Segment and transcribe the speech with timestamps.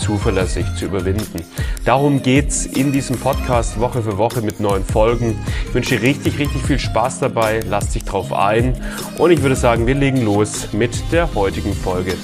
[0.00, 1.44] zuverlässig zu überwinden.
[1.84, 5.38] Darum geht's in diesem Podcast Woche für Woche mit neuen Folgen.
[5.68, 7.60] Ich wünsche dir richtig, richtig viel Spaß dabei.
[7.68, 8.74] Lass dich drauf ein.
[9.18, 12.14] Und ich würde sagen, wir legen los mit der heutigen Folge.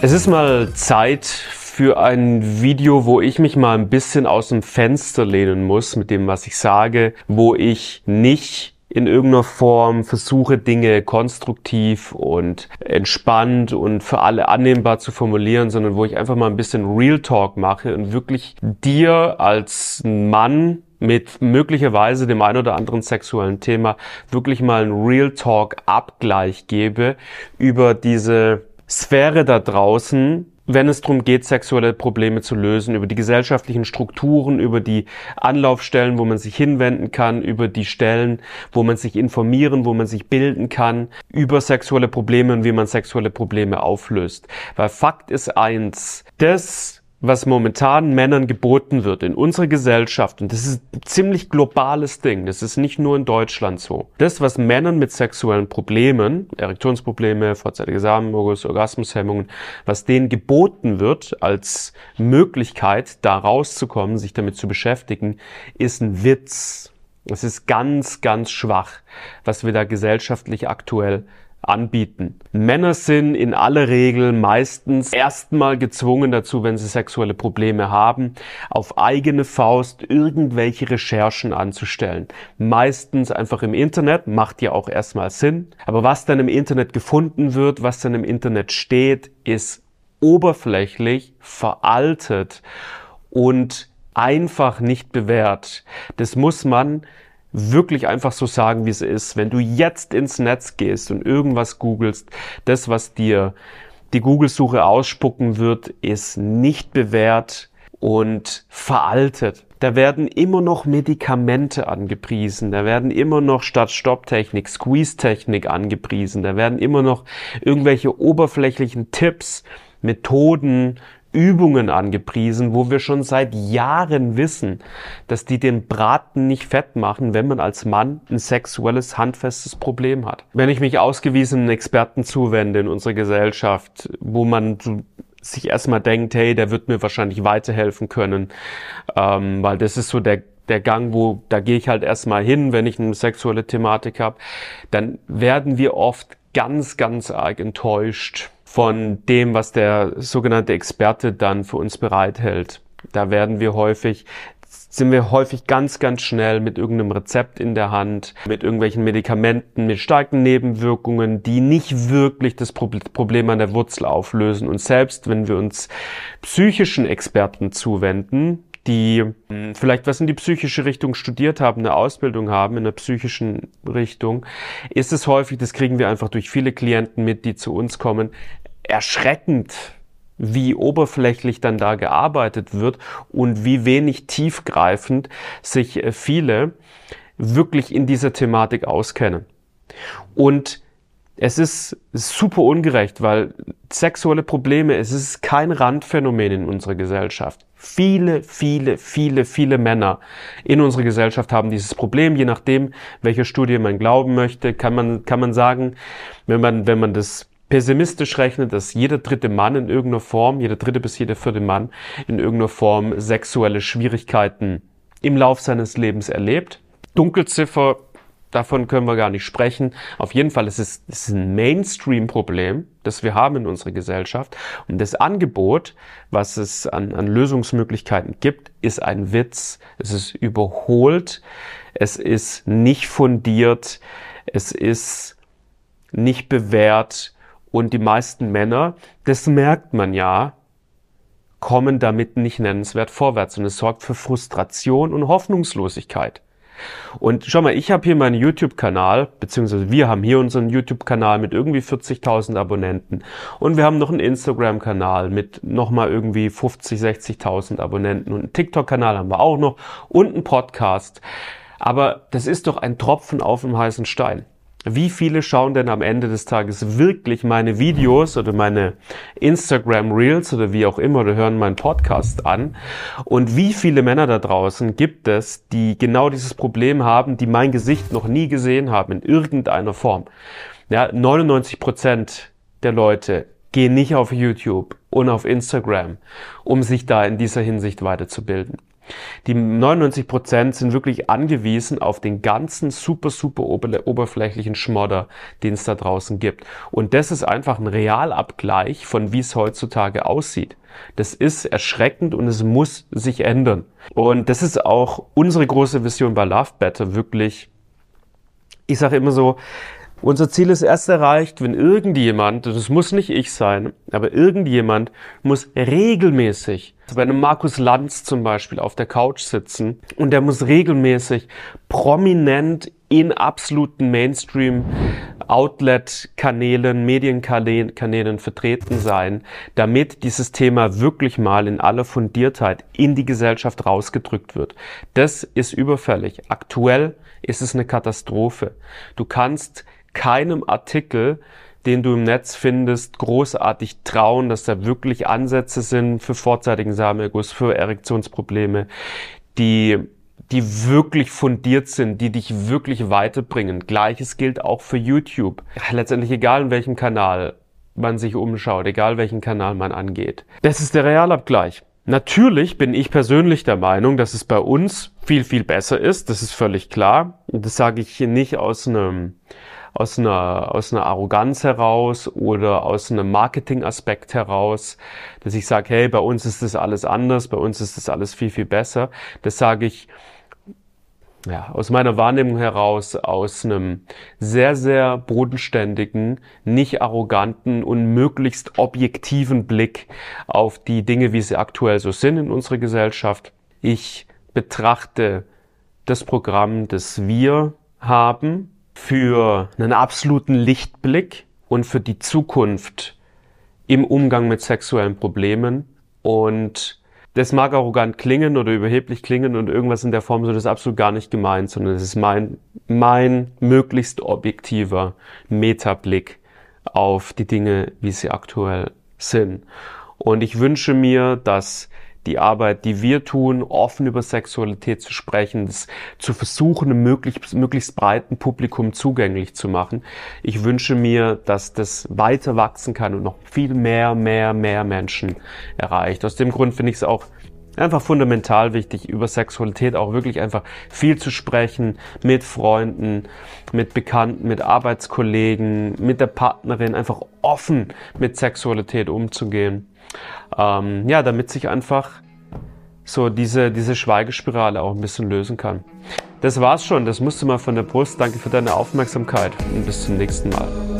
[0.00, 4.62] Es ist mal Zeit für ein Video, wo ich mich mal ein bisschen aus dem
[4.62, 10.58] Fenster lehnen muss mit dem, was ich sage, wo ich nicht in irgendeiner Form versuche,
[10.58, 16.46] Dinge konstruktiv und entspannt und für alle annehmbar zu formulieren, sondern wo ich einfach mal
[16.46, 22.76] ein bisschen Real Talk mache und wirklich dir als Mann mit möglicherweise dem ein oder
[22.76, 23.96] anderen sexuellen Thema
[24.30, 27.16] wirklich mal ein Real Talk Abgleich gebe
[27.58, 33.14] über diese Sphäre da draußen, wenn es darum geht, sexuelle Probleme zu lösen, über die
[33.14, 38.98] gesellschaftlichen Strukturen, über die Anlaufstellen, wo man sich hinwenden kann, über die Stellen, wo man
[38.98, 43.82] sich informieren, wo man sich bilden kann, über sexuelle Probleme und wie man sexuelle Probleme
[43.82, 44.46] auflöst.
[44.76, 50.66] Weil Fakt ist eins, das was momentan Männern geboten wird in unserer Gesellschaft, und das
[50.66, 54.08] ist ein ziemlich globales Ding, das ist nicht nur in Deutschland so.
[54.18, 59.48] Das, was Männern mit sexuellen Problemen, Erektionsprobleme, vorzeitige Samenerguss, Orgasmushemmungen,
[59.84, 65.38] was denen geboten wird als Möglichkeit, da rauszukommen, sich damit zu beschäftigen,
[65.76, 66.92] ist ein Witz.
[67.30, 68.92] Es ist ganz, ganz schwach,
[69.44, 71.26] was wir da gesellschaftlich aktuell
[71.62, 72.38] anbieten.
[72.52, 78.34] Männer sind in aller Regel meistens erstmal gezwungen dazu, wenn sie sexuelle Probleme haben,
[78.70, 82.28] auf eigene Faust irgendwelche Recherchen anzustellen.
[82.58, 85.68] Meistens einfach im Internet, macht ja auch erstmal Sinn.
[85.86, 89.82] Aber was dann im Internet gefunden wird, was dann im Internet steht, ist
[90.20, 92.62] oberflächlich, veraltet
[93.30, 95.84] und einfach nicht bewährt.
[96.16, 97.02] Das muss man
[97.52, 99.36] wirklich einfach so sagen, wie es ist.
[99.36, 102.28] Wenn du jetzt ins Netz gehst und irgendwas googelst,
[102.64, 103.54] das, was dir
[104.12, 107.70] die Google-Suche ausspucken wird, ist nicht bewährt
[108.00, 109.64] und veraltet.
[109.80, 116.56] Da werden immer noch Medikamente angepriesen, da werden immer noch statt Stopptechnik Squeeze-Technik angepriesen, da
[116.56, 117.24] werden immer noch
[117.60, 119.62] irgendwelche oberflächlichen Tipps,
[120.00, 121.00] Methoden,
[121.32, 124.80] Übungen angepriesen, wo wir schon seit Jahren wissen,
[125.26, 130.26] dass die den Braten nicht fett machen, wenn man als Mann ein sexuelles, handfestes Problem
[130.26, 130.44] hat.
[130.52, 134.78] Wenn ich mich ausgewiesenen Experten zuwende in unserer Gesellschaft, wo man
[135.40, 138.48] sich erstmal denkt, hey, der wird mir wahrscheinlich weiterhelfen können,
[139.14, 142.72] ähm, weil das ist so der der Gang, wo da gehe ich halt erstmal hin,
[142.72, 144.36] wenn ich eine sexuelle Thematik habe,
[144.90, 151.64] dann werden wir oft ganz, ganz arg enttäuscht von dem, was der sogenannte Experte dann
[151.64, 152.82] für uns bereithält.
[153.12, 154.26] Da werden wir häufig
[154.90, 159.86] sind wir häufig ganz, ganz schnell mit irgendeinem Rezept in der Hand, mit irgendwelchen Medikamenten,
[159.86, 164.68] mit starken Nebenwirkungen, die nicht wirklich das Problem an der Wurzel auflösen.
[164.68, 165.88] Und selbst wenn wir uns
[166.42, 172.50] psychischen Experten zuwenden, die hm, vielleicht was in die psychische Richtung studiert haben, eine Ausbildung
[172.50, 174.44] haben in der psychischen Richtung,
[174.90, 178.30] ist es häufig, das kriegen wir einfach durch viele Klienten mit, die zu uns kommen,
[178.82, 179.74] erschreckend,
[180.38, 182.98] wie oberflächlich dann da gearbeitet wird
[183.28, 185.28] und wie wenig tiefgreifend
[185.62, 186.72] sich äh, viele
[187.36, 189.46] wirklich in dieser Thematik auskennen.
[190.34, 190.82] Und
[191.36, 193.54] es ist super ungerecht, weil
[193.92, 197.64] sexuelle Probleme, es ist kein Randphänomen in unserer Gesellschaft.
[197.74, 200.20] Viele, viele, viele, viele Männer
[200.64, 202.36] in unserer Gesellschaft haben dieses Problem.
[202.36, 205.94] Je nachdem, welcher Studie man glauben möchte, kann man, kann man sagen,
[206.46, 210.76] wenn man, wenn man das pessimistisch rechnet, dass jeder dritte Mann in irgendeiner Form, jeder
[210.76, 211.90] dritte bis jeder vierte Mann
[212.26, 214.82] in irgendeiner Form sexuelle Schwierigkeiten
[215.20, 216.80] im Lauf seines Lebens erlebt.
[217.14, 217.96] Dunkelziffer
[218.50, 219.94] davon können wir gar nicht sprechen.
[220.18, 224.56] Auf jeden Fall ist es, es ist ein Mainstream-Problem, das wir haben in unserer Gesellschaft.
[224.88, 225.94] Und das Angebot,
[226.30, 229.78] was es an, an Lösungsmöglichkeiten gibt, ist ein Witz.
[229.98, 231.42] Es ist überholt.
[231.94, 234.00] Es ist nicht fundiert.
[234.46, 235.36] Es ist
[236.12, 237.34] nicht bewährt.
[237.70, 240.54] Und die meisten Männer, das merkt man ja,
[241.60, 243.58] kommen damit nicht nennenswert vorwärts.
[243.58, 246.40] Und es sorgt für Frustration und Hoffnungslosigkeit.
[247.18, 251.52] Und schau mal, ich habe hier meinen YouTube-Kanal, beziehungsweise wir haben hier unseren YouTube-Kanal mit
[251.52, 253.24] irgendwie 40.000 Abonnenten.
[253.58, 258.32] Und wir haben noch einen Instagram-Kanal mit nochmal irgendwie 50, 60.000 Abonnenten.
[258.32, 259.76] Und einen TikTok-Kanal haben wir auch noch.
[260.08, 261.20] Und einen Podcast.
[261.78, 264.44] Aber das ist doch ein Tropfen auf dem heißen Stein.
[264.94, 268.94] Wie viele schauen denn am Ende des Tages wirklich meine Videos oder meine
[269.40, 272.76] Instagram Reels oder wie auch immer oder hören meinen Podcast an?
[273.24, 277.72] Und wie viele Männer da draußen gibt es, die genau dieses Problem haben, die mein
[277.72, 280.24] Gesicht noch nie gesehen haben in irgendeiner Form?
[280.88, 282.52] Ja, 99 Prozent
[282.82, 286.16] der Leute gehen nicht auf YouTube und auf Instagram,
[286.64, 288.76] um sich da in dieser Hinsicht weiterzubilden.
[289.46, 295.28] Die 99% sind wirklich angewiesen auf den ganzen super, super oberflächlichen Schmodder,
[295.62, 296.64] den es da draußen gibt.
[296.90, 300.76] Und das ist einfach ein Realabgleich von wie es heutzutage aussieht.
[301.16, 303.84] Das ist erschreckend und es muss sich ändern.
[304.14, 307.70] Und das ist auch unsere große Vision bei Love Better, wirklich
[308.88, 309.56] ich sage immer so,
[310.20, 315.12] unser Ziel ist erst erreicht, wenn irgendjemand, das muss nicht ich sein, aber irgendjemand
[315.42, 320.66] muss regelmäßig bei einem Markus Lanz zum Beispiel auf der Couch sitzen und der muss
[320.66, 321.48] regelmäßig
[321.88, 324.84] prominent in absoluten Mainstream
[325.46, 329.42] Outlet-Kanälen, Medienkanälen vertreten sein,
[329.74, 334.74] damit dieses Thema wirklich mal in aller Fundiertheit in die Gesellschaft rausgedrückt wird.
[335.14, 336.50] Das ist überfällig.
[336.50, 338.72] Aktuell ist es eine Katastrophe.
[339.16, 339.86] Du kannst
[340.18, 341.38] keinem Artikel,
[341.86, 347.52] den du im Netz findest, großartig trauen, dass da wirklich Ansätze sind für vorzeitigen Samenerguss,
[347.52, 348.88] für Erektionsprobleme,
[349.56, 349.98] die
[350.50, 353.80] die wirklich fundiert sind, die dich wirklich weiterbringen.
[353.80, 355.62] Gleiches gilt auch für YouTube.
[355.90, 357.56] Letztendlich egal in welchem Kanal
[357.94, 360.46] man sich umschaut, egal welchen Kanal man angeht.
[360.62, 361.82] Das ist der Realabgleich.
[362.06, 366.30] Natürlich bin ich persönlich der Meinung, dass es bei uns viel, viel besser ist.
[366.30, 367.44] Das ist völlig klar.
[367.48, 369.34] Das sage ich hier nicht aus einem
[369.94, 374.96] aus einer, aus einer Arroganz heraus oder aus einem Marketingaspekt heraus,
[375.40, 378.34] dass ich sage, hey, bei uns ist das alles anders, bei uns ist das alles
[378.34, 379.10] viel, viel besser.
[379.42, 380.08] Das sage ich
[381.46, 384.02] ja, aus meiner Wahrnehmung heraus, aus einem
[384.38, 390.08] sehr, sehr bodenständigen, nicht arroganten und möglichst objektiven Blick
[390.46, 393.52] auf die Dinge, wie sie aktuell so sind in unserer Gesellschaft.
[393.80, 395.44] Ich betrachte
[396.04, 403.16] das Programm, das wir haben, für einen absoluten Lichtblick und für die Zukunft
[403.86, 405.88] im Umgang mit sexuellen Problemen.
[406.20, 407.00] Und
[407.32, 410.66] das mag arrogant klingen oder überheblich klingen und irgendwas in der Form, so das ist
[410.66, 415.14] absolut gar nicht gemeint, sondern es ist mein, mein möglichst objektiver
[415.48, 416.38] Metablick
[416.84, 419.64] auf die Dinge, wie sie aktuell sind.
[420.18, 421.88] Und ich wünsche mir, dass
[422.28, 425.86] die Arbeit, die wir tun, offen über Sexualität zu sprechen, das
[426.18, 430.04] zu versuchen, einem möglichst, möglichst breiten Publikum zugänglich zu machen.
[430.42, 435.36] Ich wünsche mir, dass das weiter wachsen kann und noch viel mehr, mehr, mehr Menschen
[435.78, 436.24] erreicht.
[436.24, 437.24] Aus dem Grund finde ich es auch
[437.78, 443.24] einfach fundamental wichtig, über Sexualität auch wirklich einfach viel zu sprechen mit Freunden,
[443.72, 449.88] mit Bekannten, mit Arbeitskollegen, mit der Partnerin, einfach offen mit Sexualität umzugehen.
[450.56, 452.22] Ähm, ja, damit sich einfach
[453.04, 455.84] so diese, diese Schweigespirale auch ein bisschen lösen kann.
[456.40, 458.20] Das war's schon, das musste mal von der Brust.
[458.20, 460.97] Danke für deine Aufmerksamkeit und bis zum nächsten Mal.